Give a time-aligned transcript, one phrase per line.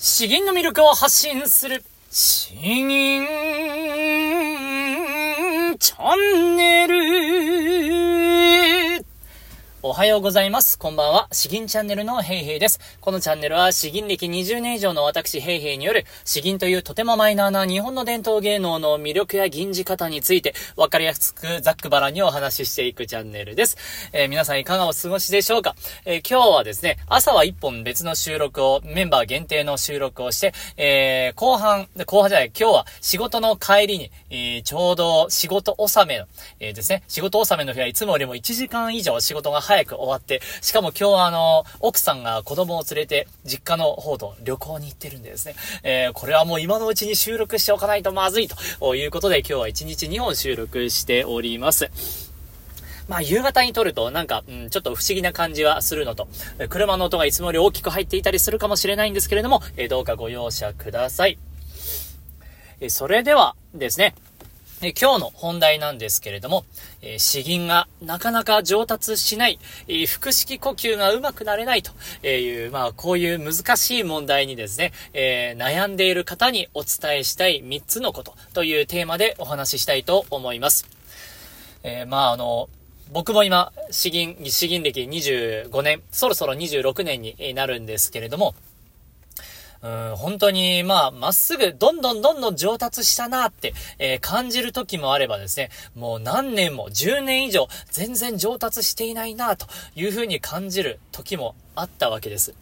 [0.00, 3.26] 詩吟の魅力を発信する、詩吟
[5.76, 7.27] チャンネル。
[9.80, 10.76] おはようございます。
[10.76, 11.28] こんばんは。
[11.30, 12.80] 詩吟チャンネルのヘイヘイです。
[13.00, 23.76] このチャンネルは詩吟歴20年以上の私ヘイヘイによる詩吟というとてもマイナーな日本の伝統芸能の魅力や吟じ方についてわかりやすくざっくばらにお話ししていくチャンネルです。
[24.12, 36.26] えー、皆さんいかがお過ごしでしょうか、えー、今日はですね、朝は一本別の収録を、メンバー限定の収録をして、えー、後半、後半じゃない、今日は仕事の帰りに、えー、ちょうど仕事納めの、
[36.58, 51.90] えー、ですね、仕事納めの日はいつもよりも1時間以上仕事が早く終わって、しかも今日はあの、奥さんが子供を連れて、実家の方と旅行に行ってるんでですね、えー、これはもう今のうちに収録しておかないとまずいということで、今日は1日2本収録しております。
[53.08, 56.28] まあ、夕方に撮ると、なんか、うん、ちょっと不思議な感じはするのと、
[56.70, 61.38] 車の音がいつもより大きく入っていたりするかもしれないんですけれども、えどうかご容赦ください。
[62.80, 64.14] えそれではですね、
[64.80, 66.64] え今日の本題なんですけれども、
[67.02, 71.92] えー、詩吟がなかなか上達しない、え、腹式呼吸がうまくなれないと
[72.26, 80.86] いう、まあ、こういう難しい問題にですね、えー、悩んでいる方にお伝えしたい3つのことというテーマでお話ししたいと思います。
[81.82, 82.68] えまあ、あの、
[83.10, 88.54] 僕も今、詩吟、詩吟歴25年、そろそろ26年になるんですけれども、
[89.82, 102.54] うん、本当に、まあ、まっすぐ、どんどんどんどん上達したなって、えー、感じる時もあればですね、もう何年も、10年以上、全然上達していないなという風に感じる時もあったわけです。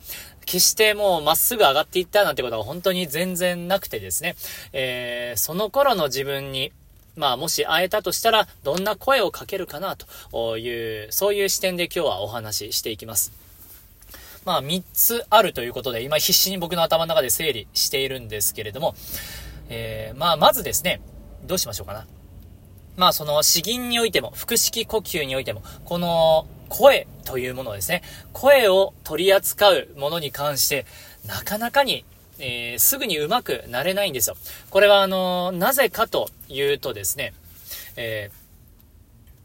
[0.45, 4.37] 決してもうまっすぐ上がっていったなんてことは本当に全然なくてですね、
[4.73, 6.73] えー、その頃の自分に、
[7.17, 13.46] まあ、もし会えたとしたら、どんな声をかけるかなという、そういう視点で今日はお話ししていきます。
[14.47, 18.95] まあ3つあるということで、今必死に僕の頭の中で整理しているんですけれども、
[19.69, 21.03] えー、まあまずですね、
[21.45, 22.07] どうしましょうかな。
[22.97, 28.03] まあその詩吟においても、腹式呼吸においても、この声というものですね、
[28.33, 30.87] 声を取り扱うものに関して、
[31.27, 32.07] なかなかに
[32.39, 34.37] えー、すぐに上手くなれないんですよ。
[34.71, 37.33] これはあのー、なぜかというとですね、
[37.97, 38.31] え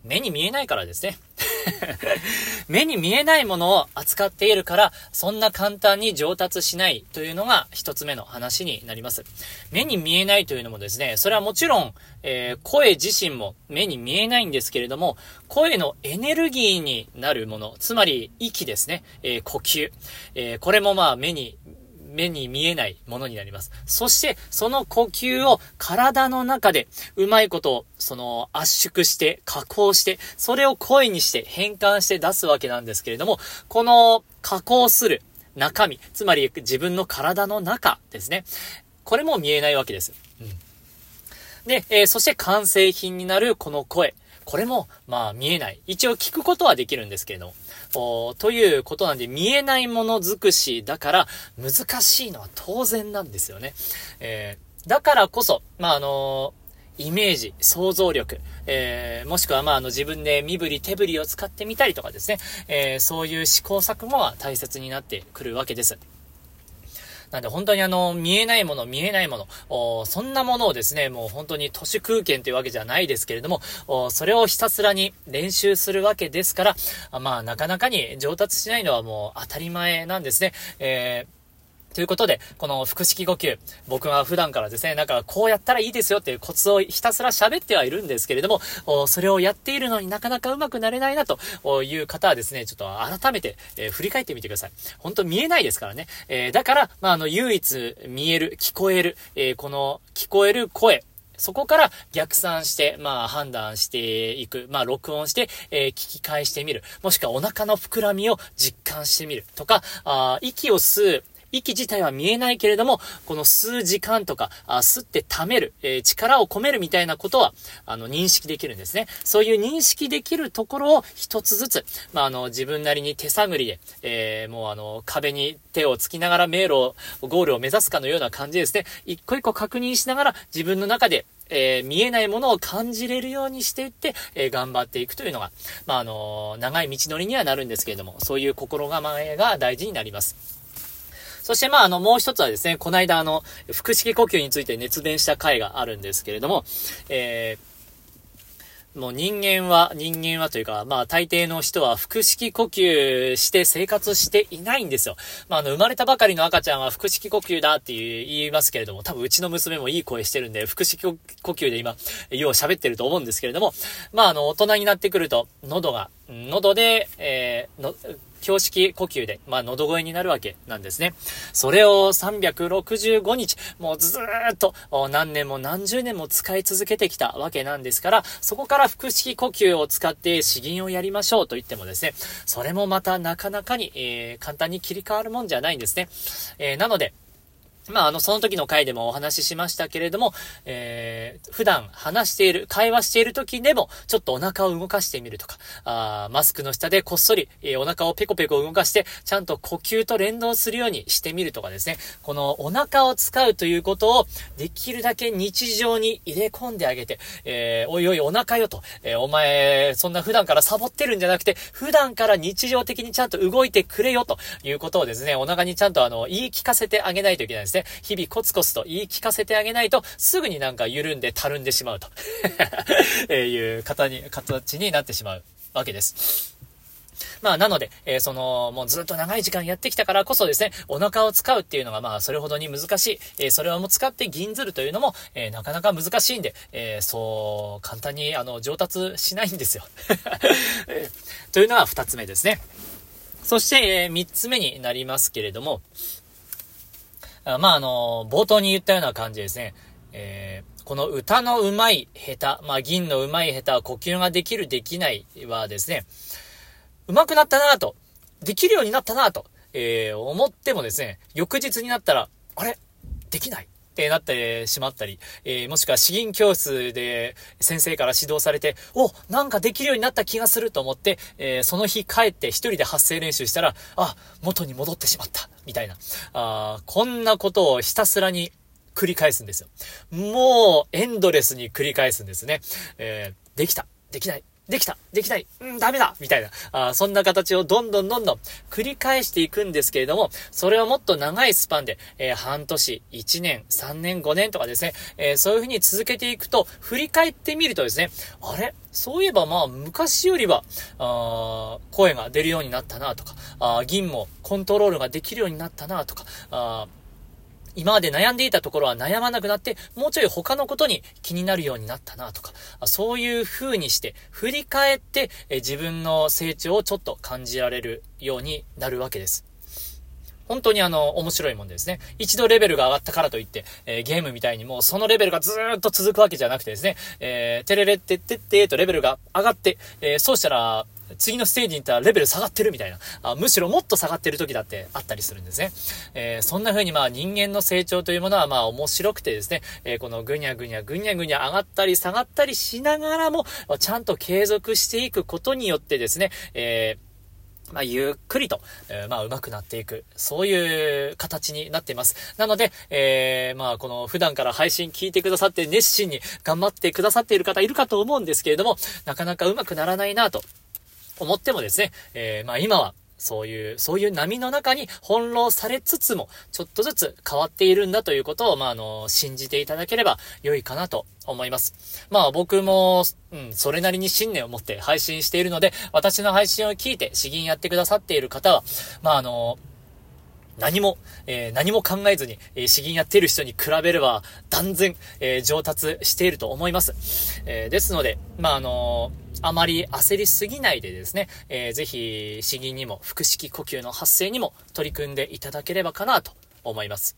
[0.06, 1.18] ー、目に見えないからですね。
[2.68, 9.24] 目に見えないものを扱っているから、そんな簡単に上達しないというのが一つ目の話になります。
[9.72, 11.94] 目に見えないというのもですね、それはもちろん、
[12.24, 19.92] えー、声自身も目に見えないんですけれども、声のエネルギーになるもの、つまり息ですね、えー、呼吸、
[20.36, 21.58] えー、これもまあ目に
[22.12, 23.72] 目に見えないものになります。
[23.86, 35.22] そして、その呼吸を体の中で、うまいことを、その圧縮して、加工して、それを声にして変換して出すわけなんですけれども、この加工する
[35.56, 38.44] 中身、つまり自分の体の中ですね。
[39.04, 40.14] これも見えないわけです。
[40.42, 40.50] うん、
[41.68, 44.14] で、えー、そして完成品になるこの声。
[44.46, 45.80] これも、まあ見えない。
[45.88, 47.54] 一応聞くことはできるんですけれども。
[47.96, 53.74] おということなんで、見えないものづくしだから、難しいのは当然なんですよね。
[54.20, 56.54] えー、だからこそ、まあ、あの、
[56.98, 62.38] イメージ、想像力、えー、もしくは、まあ、あの、自分で身振り手振りを使ってみたりとかですね、
[62.68, 65.98] えー、そういう試行錯誤は大切になってくるわけです。
[67.32, 73.62] なんで本当にあの、見えないもの、見えないもの、そんなものをですね、もう本当に都市空間というわけじゃないですけれども、
[74.10, 76.76] それをひたすらに練習するわけですから、
[77.20, 80.52] まあ、なかなかに上達しないのはもう当たり前なんですね。
[80.80, 81.41] えー
[81.94, 94.72] ということで、この腹式呼吸、僕は普段からですね、なんかこうやったらいいですよっていうコツをひたすら喋ってはいるんですけれども、それをやっているのになかなかうまくなれないなという方はですね、ちょっと改めて、えー、振り返ってみてください。
[95.00, 96.08] 本当見えないですからね。
[96.28, 101.04] えー、だから、まあ、あの、唯一見える、聞こえる、えー、この聞こえる声、
[101.42, 104.68] そこから逆算して、まあ判断していく。
[104.70, 106.84] まあ録音して、えー、聞き返してみる。
[107.02, 109.44] もしくはお腹の膨らみを実感してみる。
[109.56, 111.24] とか、あ息を吸う。
[111.52, 117.54] 息自体は見えないけれども、この吸う時間とか、あ吸って溜める、えー、力を込めるみたいなことは、
[117.86, 119.08] あの、認識できるんですね。
[119.24, 128.86] そういう認識できるところを一つずつ、まあ、あの、自分なりに手探りで、えー、もうあの、壁に手をつきながら迷路を、ゴールを目指すかのような感じですね。
[129.06, 135.52] 一個一個確認しながら、自分の中で、えー、見えないものを感じれるようにしていって、えー、頑張っていくというのが、
[135.86, 140.61] まあ、あのー、長い道のりにはなるんですけれども、そういう心構えが大事になります。
[141.42, 143.44] そして、まあ、あの、もう一つはですね、この間、あの、
[143.74, 146.64] 腹式呼吸について熱弁した回があるんですけれども、
[147.10, 147.72] えー、
[148.94, 155.16] もう人間は、人間はというか、まあ大抵の人は腹式呼吸して生活していないんですよ。
[155.48, 161.96] まああの、生まれたばかりの赤ちゃんは腹式呼吸だって言いますけれども、多分うちの娘もいい声してるんで、腹式呼吸で今、
[162.32, 163.74] よう喋ってると思うんですけれども、
[164.12, 167.96] まああの、大人になってくると、喉が、喉で、えー、の、
[168.42, 171.14] 標識呼吸で、まあ、喉声になるわけなんですね。
[171.54, 174.74] それを365日、もうずーっと
[175.10, 182.14] 何年も何十年も使い続けてきたわけなんですから、そこから腹式呼吸を使って詩吟をやりましょうと言ってもですね、
[182.46, 186.10] それもまたなかなかに、えー、簡単に切り替わるもんじゃないんですね。
[186.60, 187.14] えー、なので、
[187.92, 190.34] まあ、あの、その時の回でもお話ししましたけれども、
[190.66, 204.28] えー、普段話している、会話している時でも、ちょっとお腹を動かしてみるとか、あマスクの下でこっそり、えー、お腹をペコペコ動かして、ちゃんと呼吸と連動するようにしてみるとかですね、このお腹を使うということを、
[204.58, 217.81] できるだけ日常に入れ込んであげて、えー、おいおいお腹よと、えー、お前、そんな普段からサボってるんじゃなくて、普段から日常的にちゃんと動いてくれよということをですね、お腹にちゃんとあの、言い聞かせてあげないといけないですね。
[218.04, 222.08] 日々コツコツと言い聞かせてあげないと、すぐになんか緩んでたるんでしまうと
[223.30, 225.44] えいう形に、形になってしまう
[225.74, 226.52] わけです。
[227.42, 233.20] まあ、なので、えー、その、もうずっと長い時間やってきたからこそですね、お腹を使うっていうのが、まあ、それほどに難しい。
[233.40, 239.84] えー、それをも使って銀ずるというのも、えー、なかなか難しいんで、えそう、簡単に、あの、上達しないんですよ。
[241.52, 242.62] というのが二つ目ですね。
[243.44, 245.82] そして、え三つ目になりますけれども、
[247.44, 249.74] あまあ、あの、冒頭に言ったような感じですね。
[250.14, 256.06] えー、この歌のうまい下手、まあ、銀のうまい下手は、呼吸ができるできないはですね、
[257.08, 257.96] 上手くなったなと、
[258.42, 262.78] できるようになったなと、えー、思ってもですね、翌日になったら、あれ？
[263.30, 263.68] できない
[264.02, 275.98] ってなってしまったり、えー、もしくは詩吟教室で先生から指導されて、お、なんかできるようになった気がすると思って、えー、その日帰って一人で発声練習したら、あ、元に戻ってしまった、みたいな。
[276.34, 278.52] あこんなことをひたすらに
[278.96, 279.70] 繰り返すんですよ。
[280.12, 282.62] もう、エンドレスに繰り返すんですね。
[282.98, 298.10] え、できた、できない、できたできないうん、ダメだみたいな、あそんな形をどんどんどんどん繰り返していくんですけれども、それをもっと長いスパンで、えー、半年、1年、3年、5年とかですね、えー、そういう風に続けていくと、振り返ってみるとですね、
[298.42, 298.74] あれ？
[298.94, 300.64] そういえばまあ昔よりは、
[301.00, 306.88] あ声が出るようになったなとか、あ銀もコントロールができるようになったなとか、あ
[307.76, 312.54] 今まで悩んでいたところは悩まなくなって、もうちょい他のことに気になるようになったなとか、
[312.86, 319.46] そういう風にして、振り返って、え自分の成長をちょっと感じられるようになるわけです。
[320.52, 322.00] 本当にあの、面白いもんですね。
[322.20, 330.86] 一度レベルが上がったからといって、えー、ゲームみたいにもうそのレベルがずーっと続くわけじゃなくてですね、えー、テレレってってってとレベルが上がって、えー、そうしたら、
[331.18, 335.72] 次のステージに行ったらレベル下がってるみたいな、あむしろもっと下がってる時だってあったりするんですね。
[336.14, 343.46] えー、そんな風にまあ人間の成長というものはまあ面白くてですね、えー、このぐにゃぐにゃぐにゃぐにゃ上がったり下がったりしながらも、
[343.80, 347.12] ちゃんと継続していくことによってですね、えー
[347.74, 348.60] まあ、ゆっくりと、
[348.90, 352.36] えー、まあ、上手くなっていく、そういう形になっています。
[352.38, 358.76] なので、えー、まあ、この普段から配信聞いてくださって熱心に頑張ってくださっている方いるかと思うんですけれども、
[359.06, 360.44] なかなか上手くならないなと
[361.22, 372.08] 思ってもですね、えー、まあ今はそういう、そういう波の中に翻弄されつつも、ちょっとずつ変わっているんだということを、まあ、あの、信じていただければ良いかなと思います。
[372.10, 378.64] まあ、僕も、うん、それなりに信念を持って配信しているので、私の配信を聞いて、詩吟やってくださっている方は、
[379.04, 379.60] まあ、あの、
[380.58, 387.44] 何も、えー、何も考えずに、えー、詩吟やっている人に比べれば、断然、えー、上達していると思います。
[387.46, 396.34] えー、ですので、まあ、あのあまり焦りすぎないでですね、えー、ぜひ、詩吟にも、腹式呼吸の発声にも取り組んでいただければかなと
[396.64, 397.16] 思います。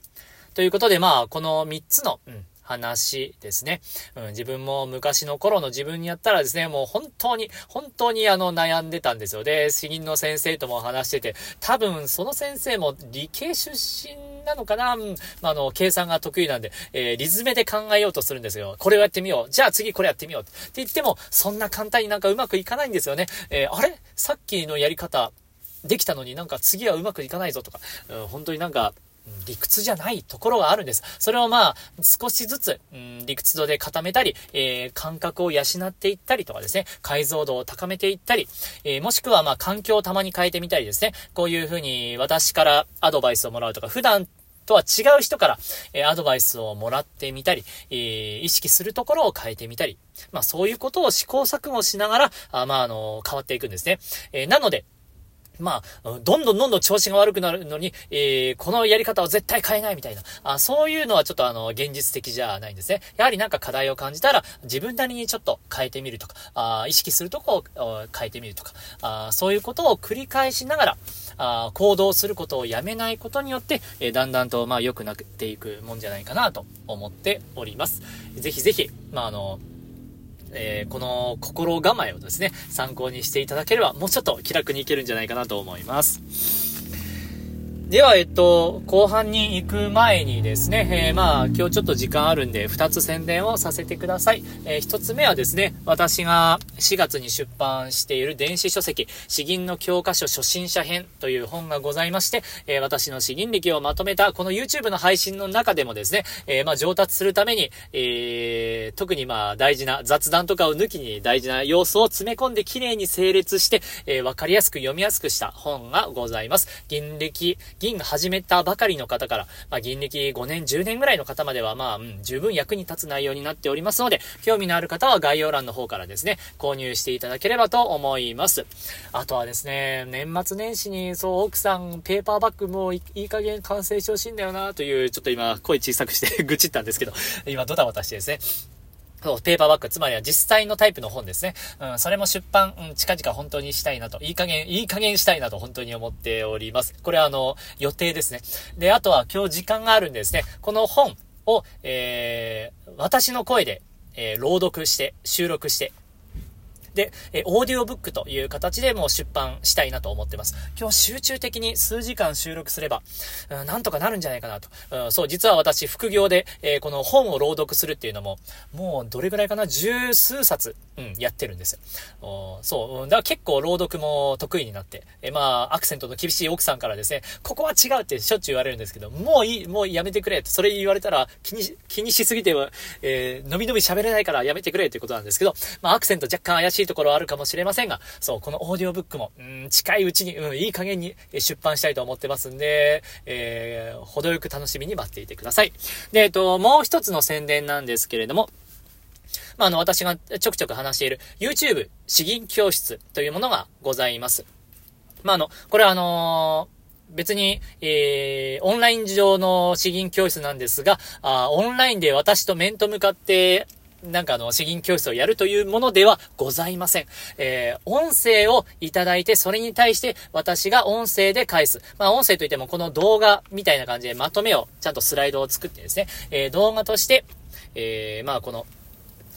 [0.53, 3.81] ということで、まあ、この3つの、うん話ですね。
[4.15, 9.43] うん、自分も昔の頃の自分にやったらですね、もう本当に、本当にあの悩んでたんですよ。
[9.43, 18.75] で、詩吟の先生とも話してて、多分その先生も理系出身なのかな、うん、まあ、の、計算が得意なんで、えー、リズムで考えようとするんですよ。
[18.79, 19.51] これをやってみよう。
[19.51, 20.41] じゃあ次これやってみよう。
[20.43, 23.27] って言っても、そんな簡単になんかうまくいかないんですよね。
[23.49, 23.97] えー、あれ？
[24.15, 25.31] さっきのやり方、
[25.83, 28.93] できたのになんか次はうまくいかないぞとか、うん、本当になんか、
[29.45, 31.03] 理屈じゃないところがあるんです。
[31.19, 38.47] それをまあ、少しずつ、うん、理屈度で固めたり、えー、感覚を養っていったりとかですね、解像度を高めていったり、
[38.83, 44.27] えー、もしくはまあ、環境をたまに変えてみたりですね、こういうふうに私からアドバイスをもらうとか、普段
[44.65, 45.57] とは違う人から、
[45.93, 49.97] えアドバイスをもらってみたり、え意識するところを変えてみたり、
[50.31, 53.99] まあそういうことを試行錯誤しながら、あまああの、変わっていくんですね。
[54.31, 54.85] えなので、
[55.59, 63.01] まあ、どんどんどんどん調子が悪くなるのに、えー、このやり方は絶対変えないみたいな、あそういうのはちょっとあの、現実的じゃないんですね。
[63.17, 70.97] やはりなんか課題を感じたら、自分なりにちょっと変えてみるとか、あ意識するとこを変えてみるとか、あそういうことを繰り返しながら、
[71.37, 78.01] あ行動することをやめないことによって、えー、だんだんと、まあ、良くなっていくもんじゃないかなと思っております。
[78.35, 79.59] ぜひぜひ、まあ、あの、
[80.55, 86.72] えー、この心構えをですね、参考にしていただければ、もうちょっと気楽にいけるんじゃないかなと思います。
[87.89, 94.43] では、えっと、後半に行く前にですね、えー、まあ、今日ちょっと時間あるんで、2つ宣伝をさせてください。
[94.65, 116.85] えー、1つ目はですね、私が4月に出版している電子書籍、詩吟の教科書初心者編という本がございまして、えー、私の詩吟歴をまとめた、この YouTube の配信の中でもですね、えまあ、上達するために、え特にまあ、大事な雑談とかを抜きに大事な要素を詰め込んで綺麗に整列して、えわかりやすく読みやすくした本がございます。
[116.87, 128.65] 銀歴、銀が始めたばかりの方から、まあ、銀歴5年、10年ぐらいの方までは、まあ、うん、十分役に立つ内容になっておりますので、興味のある方は概要欄の方からですね、購入していただければと思います。
[129.11, 137.11] あとはですね、年末年始に、そう、奥さん、ペーパーバッグもいい加減完成してほしいんだよな、という、ちょっと今、声小さくして 愚痴ったんですけど、
[137.45, 138.39] 今、ドタバタしてですね、
[139.23, 141.53] そう、ペーパーバッグ、つまりは実際のタイプの本ですね。
[141.79, 146.93] うん、それも出版、うん、近々本当にしたいなと、いい加減、いい加減したいなと本当に思っております。
[147.01, 148.41] これはあの、予定ですね。
[148.77, 151.15] で、あとは今日時間があるんでですね、この本
[151.45, 153.81] を、えー、私の声で、
[154.15, 155.93] えー、朗読して、収録して、
[156.93, 160.55] で、えオーディオブックという形でもう出版したいなと思ってます。
[160.79, 163.01] 今日集中的に数時間収録すれば、
[163.49, 164.69] うん、なんとかなるんじゃないかなと。
[164.91, 168.37] うん、そう、実は私、副業で、えー、この本を朗読するっていうのも、
[168.73, 169.67] もうどれぐらいかな？
[169.67, 171.79] 十数冊、うん、やってるんですよ。
[172.21, 182.71] おそう、だから結構朗読も得意になって、えー、まあ、アクセントの厳しい奥さんからですね、ここは違うってしょっちゅう言われるんですけど、もういい、もうやめてくれって、それ言われたら気にし、気にしすぎては、
[183.01, 195.73] えー、のびのび喋れないからやめてくれっていうことなんですけど、まあ、アクセント若干怪しいいところあるかもしれませんが、そう、このオーディオブックも、うん、近いうちに、うん、いい加減に出版したいと思ってますんで、えー、程よく楽しみに待っていてください。
[196.11, 198.49] で、えっと、もう一つの宣伝なんですけれども、
[199.57, 204.45] まあ、あの、私がちょくちょく話している YouTube 詩吟教室というものがございます。
[205.23, 213.67] まあ、あの、これはあのー別に、えー、オンライン上の詩吟教室なんですが、あオンラインで私と面と向かって
[214.03, 217.05] なんかあの、詩吟教室をやるというものではございません。
[217.37, 221.81] えー、音声をいただいて、それに対して私が音声で返す。
[221.97, 227.23] まあ、音声といってもこの動画みたいな感じでまとめを、ちゃんとスライドを作ってですね、えー、動画として、
[227.75, 228.65] えー、まあ、この、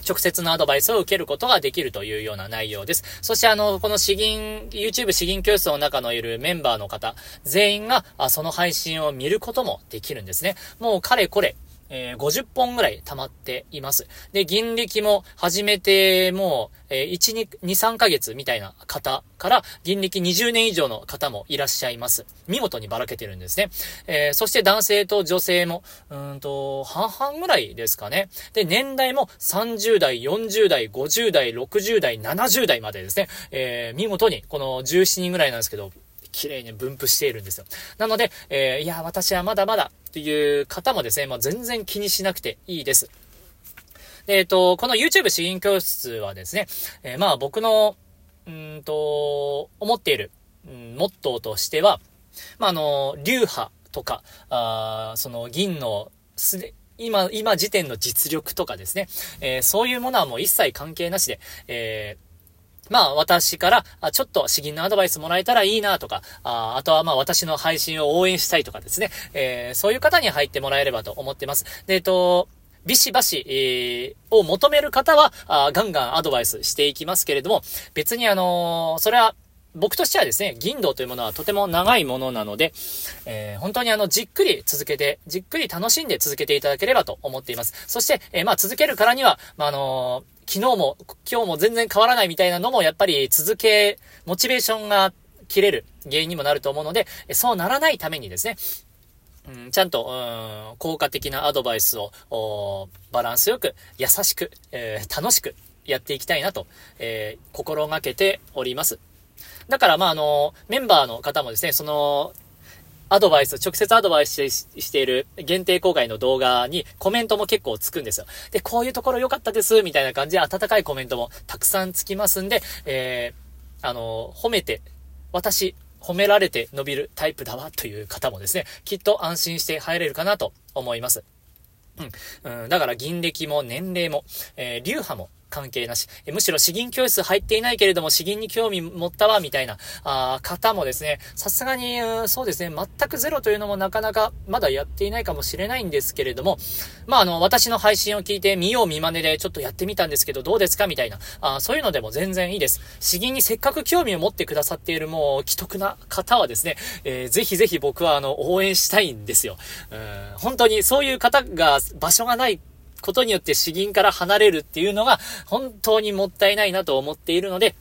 [0.08, 3.02] 直接のアドバイスを受けることができるというような内容です。
[3.22, 10.54] そしてあの、この詩吟、YouTube 詩吟教室の中のいるメンバーの方、全員が、あその配信を見ることもできるんですね。
[10.78, 11.56] もうかれこれ、
[11.88, 14.06] えー、50本ぐらい溜まっています。
[14.32, 22.26] で、銀歴も始めてもう、えー、1、2、2、3ヶ月みたいな方から、銀歴20年以上の方もいらっしゃいます。
[22.48, 23.70] 見事にばらけてるんですね。
[24.06, 28.28] えー、そして男性と女性も、うんと、半々ぐらいですかね。
[28.52, 33.28] で、年代も30代、40代、50代、60代、70代までですね。
[33.50, 35.92] えー、見事に、この17人ぐらいなんですけど、
[36.36, 37.64] 綺麗に分布しているんですよ。
[37.96, 43.10] なので、えー、いや、私はまだまだっていう方もですね、まあ、全然気にしなくていいです。
[44.26, 46.66] で、えっと、この YouTube 詩吟教室はですね、
[47.02, 47.96] えー、まあ僕の、
[48.46, 50.30] うんと、思っている、
[50.68, 52.00] うん、モットーとしては、
[52.58, 59.08] まああの、流派とか、あその銀のすで、今、今時点の実力とかですね、
[59.40, 62.25] えー、そういうものはもう一切関係なしで、えー
[62.90, 71.64] まあ私から、あちょっと詩吟のアドバイスもらえたらいいなとか、ああとはまあ私の配信を応援したいとかですね、えー、そういう方に入ってもらえればと思ってます。
[71.86, 72.48] で、えっと、
[72.84, 77.62] ビシバシ、えー、を求める方は、あガンガンアドバイスしていきますけれども、
[77.94, 79.34] 別にあのー、それは、
[79.74, 82.72] 僕としてはですね、銀道というものはとても長いものなので、
[83.26, 87.74] えー、本当にあの、じっくり続けて、じっくり楽しんで続けていただければと思っています。
[87.86, 90.96] そして、えー、まあ続けるからには、まあ、あのー昨日も、
[91.30, 95.12] 今日も全然変わらないみたいなのも、やっぱり続け、モチベーションが
[95.48, 98.56] 切れる原因にもなると思うので、そうならないためにですね、
[99.48, 106.66] うん、ちゃんと、うん、効果的なアドバイスを、バランスよく、優しく、えー、楽しくやっていきたいなと、
[106.98, 108.98] えー、心がけております。
[109.68, 112.32] だから、まあ、あの、メンバーの方もですね、その、
[113.08, 118.26] アドバイス、直接アドバイスしている限定公開の動画にコメントも結構つくんですよ。
[118.50, 124.80] で、こういうところ良かったです、みたいな感じで温かいコメントもたくさんつきますんで、えー、あの、褒めて、
[125.32, 131.24] 私、褒められて伸びるタイプだわという方もですね、きっと安心して入れるかなと思います。
[132.44, 132.68] うん。
[132.68, 134.24] だから銀歴も年齢も、
[134.56, 146.58] えー、流派も関係なし、えむしろ詩吟教室入っていないけれども詩吟に興味持ったわ、みたいな、あ方もですね、さすがに、そうですね、全くゼロというのもなかなかまだやっていないかもしれないんですけれども、
[147.06, 152.80] まあ、あの、私の配信を聞いて見よう見真似でちょっとやってみたんですけど、どうですかみたいな、あそういうのでも全然いいです。
[153.00, 159.56] 詩吟にせっかく興味を持ってくださっているもう、既得な方はですね、えー、ぜひぜひ僕はあの、応援したいんですよ。
[159.90, 162.60] うん、本当にそういう方が場所がない
[163.06, 167.76] ことによって詩吟から離れるっていうのが本当にもったいないなと思っているので、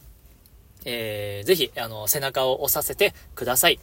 [0.85, 3.79] えー、ぜひ、あの、背中を押させてください。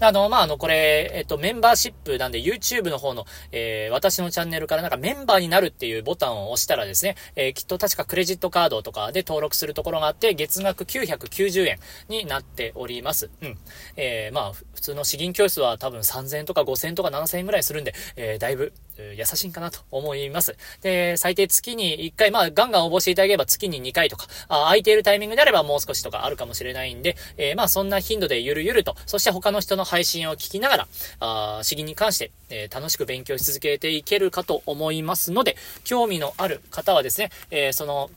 [0.00, 11.78] あの、まあ、あの、これ、えっと、メンバーシップなんで YouTube の方の、えー、私のチャンネルからなんかメンバーになるっていうボタンを押したらですね、えー、きっと確かクレジットカードとかで登録するところがあって、月額990円
[12.08, 13.28] になっております。
[13.42, 13.58] うん。
[13.96, 18.72] えー、まあ、普通の詩吟教室は多分3000とか5000とか7000円ぐらいするんで、え、だいぶ、
[19.16, 20.56] 優しいんかなと思います。
[20.82, 30.88] で、最低月に1回、まあ、ガンガン応募していただければ月に2回とか、あ空いているタイミングであればもう少しとかあるかもしれないんで、えー、まあ、そんな頻度でゆるゆると、そして他の人の配信を聞きながら、
[31.20, 38.10] あ詩吟に関して、えー、楽しく勉強し続けていけるかと思いますので、興味のある方はですね、えー、その、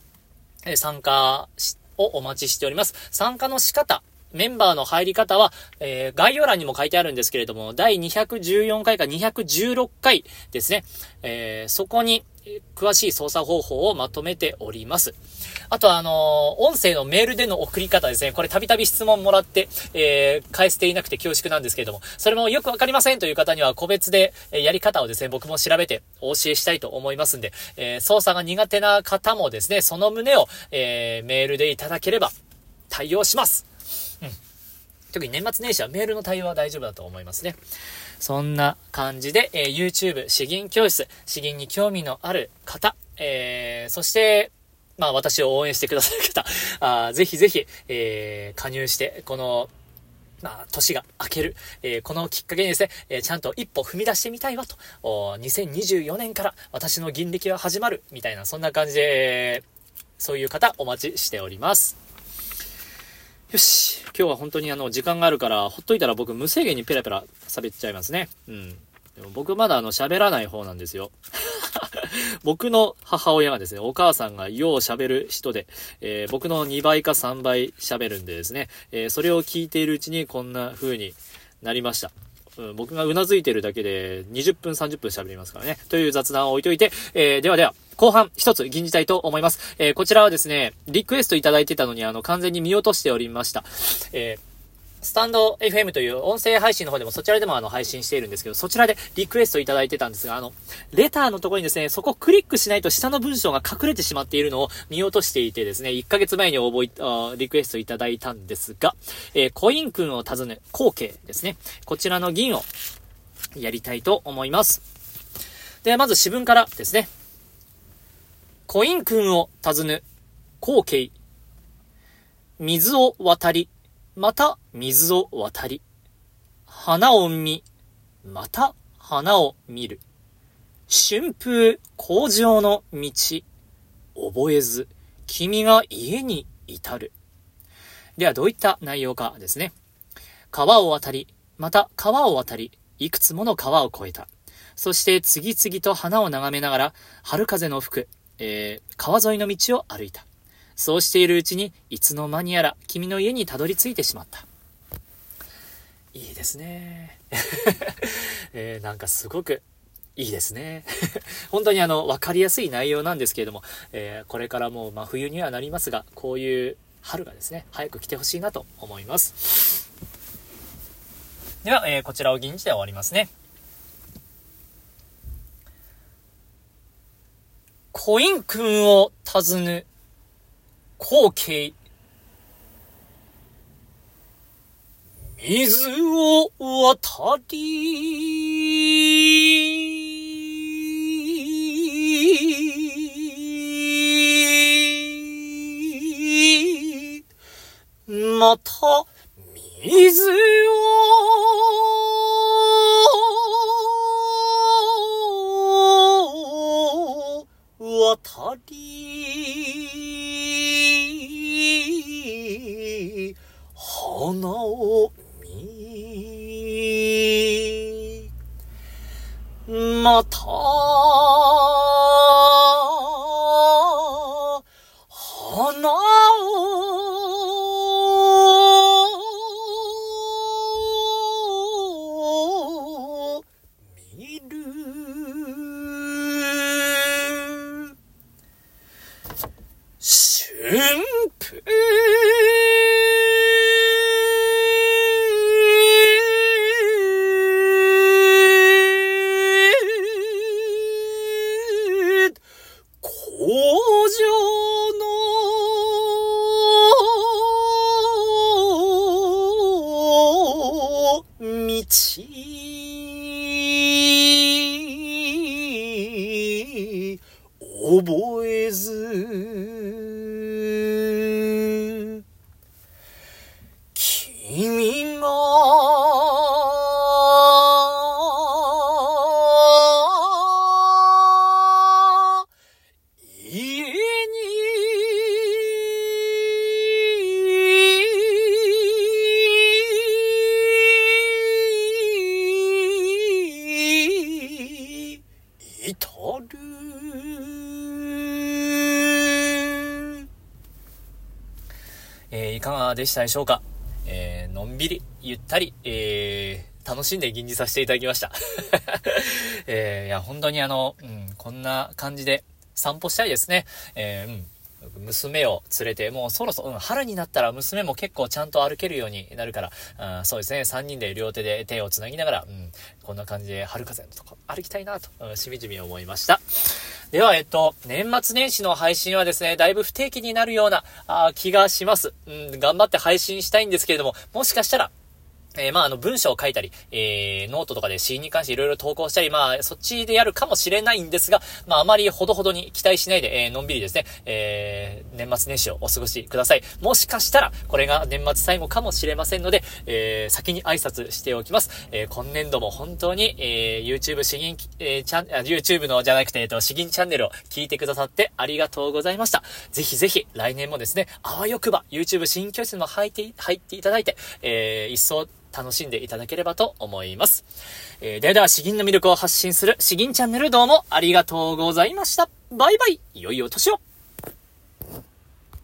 [0.66, 1.48] え参加
[1.98, 2.94] をお待ちしております。
[3.12, 10.84] 参加の仕方、メンバーの入り方は、えー、概要欄にも書いてあるんですけれども、第214回か216回ですね。
[11.24, 12.24] えー、そこに、
[12.76, 15.14] 詳しい操作方法をまとめております。
[15.70, 18.32] あと、あのー、音声のメールでの送り方ですね。
[18.32, 32.32] これたびたび質問もらって、えー、返していなくて恐縮なんですけれども、それもよくわかりませんという方には個別で、えやり方をですね、僕も調べてお教えしたいと思いますんで、えー、操作が苦手な方もですね、その旨を、えメールでいただければ
[32.90, 33.71] 対応します。
[35.12, 37.56] 特に年末年始はメールの対応は大丈夫だと思いますね。
[38.20, 44.52] そんな感じで、えー、YouTube、詩吟教室、詩吟に興味のある方、えー、そして、
[44.98, 46.46] まあ私を応援してくださる方、
[47.08, 49.70] あぜひぜひ、えー、加入して、この、
[50.42, 59.64] まあ、年が明ける、えー、このきっかけにですね、えー、ちゃんと一歩踏み出してみたいわと、2024年から私の銀歴は始まる、みたいな、そんな感じで、
[60.18, 62.01] そういう方お待ちしております。
[63.52, 64.02] よし。
[64.18, 68.30] 今日は本当にあの、時間があるから、ほっといたら僕無制限にペラペラ喋っちゃいますね。
[68.48, 68.70] うん。
[68.70, 71.12] でも僕まだあの、喋らない方なんですよ。
[72.46, 75.68] 僕の母親がですね、お母さんがよう喋る人で、
[76.00, 81.14] えー、僕の2倍か3倍喋るんでですね、えー、それを聞いているうちにこんな風に
[81.62, 82.10] なりました。
[82.58, 85.78] うん、僕がうなずいてるだけで20分30分喋りますからね。
[85.90, 89.76] という雑談を置いといて、えー、ではでは、後半一つ吟じたいと思います。
[89.78, 93.64] えー、こちらはですね、リクエストいただいてたのにあの完全に見落としておりました。
[94.12, 94.51] えー
[95.02, 100.54] スタンド FM という音声配信の方でもそちらでもあの配信しているんですけど、そちらでリクエストいただいてたんですが、あの、
[100.94, 108.96] レターのところにですね、そこをクリックしないと下の文章が隠れてしまっているのを見落としていてですね、1ヶ月前に応募あリクエストいただいたんですが、
[109.34, 111.58] えー、コイン君を尋ね、後継ですね。
[111.86, 112.62] こちらの銀を
[113.56, 114.82] やりたいと思います。
[115.84, 117.08] ではまず詩文からですね。
[118.68, 120.04] コイン君を尋ね、
[120.60, 121.10] 後継。
[122.60, 123.68] 水を渡り、
[124.16, 125.82] また水を渡り、
[126.66, 127.64] 花を見、
[128.26, 130.02] また花を見る。
[130.90, 133.12] 春風工場の道、
[134.14, 134.90] 覚えず、
[135.28, 137.14] 君が家に至る。
[138.18, 139.72] ではどういった内容かですね。
[140.52, 144.28] 川を渡り、また川を渡り、いくつもの川を越えた。
[144.76, 146.94] そして次々と花を眺めながら、
[147.24, 148.08] 春風の吹く、
[148.40, 150.26] えー、川沿いの道を歩いた。
[150.82, 154.48] そうしているうちに、いつの間にやら君の家にたどり着いてしまった。
[156.12, 157.20] いいですね。
[158.52, 159.62] えー、なんかすごく
[160.16, 160.84] いいですね。
[161.52, 169.88] 本当にあの、わかりやすい内容なんですけれども、えー、これからもう真冬にはなりますが、こういう春がですね、早く来てほしいなと思います。
[171.64, 173.30] では、えー、こちらを銀じで終わりますね。
[177.92, 179.86] コイン君を尋ね、
[181.04, 181.74] 光景。
[185.40, 187.58] 水を渡り、
[198.38, 198.72] また
[199.84, 200.36] 水を
[208.14, 209.81] 渡り
[302.92, 303.62] かでしたでしょうか？
[304.06, 308.32] えーのんびり、ゆったり、えー楽しんで吟じさせていただきました。
[309.68, 313.66] えーいや、本当にあの、うん、こんな感じで散歩したいですね。
[313.96, 314.46] えーうん。
[315.06, 322.72] 娘を連れて、もうそろそろ、うん、春になったら娘も結構ちゃんと歩けるようになるから、あそうですね、3人で両手で手を繋ぎながら、うん、
[323.04, 326.42] こんな感じで春風のとこ歩きたいなと、うんしみじみ思いました。
[327.12, 332.14] では、えっと、年末年始の配信はですね、だいぶ不定期になるようなあ気がします。
[332.26, 334.92] うん、頑張って配信したいんですけれども、もしかしたら、
[335.58, 346.62] えーまあ、あの、文章を書いたり、えー、ノートとかで詩に関していろいろ投稿したり、まあ、そっちでやるかもしれないんですが、まあ、あまりほどほどに期待しないで、えー、のんびりですね、えー、年末年始をお過ごしください。
[346.82, 351.90] もしかしたら、これが年末最後かもしれませんので、えー、先に挨拶しておきます。
[351.92, 359.44] えー、今年度も本当に、えー、YouTube 詩吟、えー、チャン、YouTube のじゃなくて、えっと、詩吟チャンネルを聞いてくださってありがとうございました。
[359.72, 367.46] ぜひぜひ、来年もですね、あわよくば、YouTube 新教室にも入って、入っていただいて、えー、一層、楽しんでいただければと思います。
[368.02, 372.30] えー、では、詩吟の魅力を発信する詩吟チャンネルどうもありがとうございました。
[372.52, 373.00] バイバイ。
[373.14, 373.91] 良いお年を。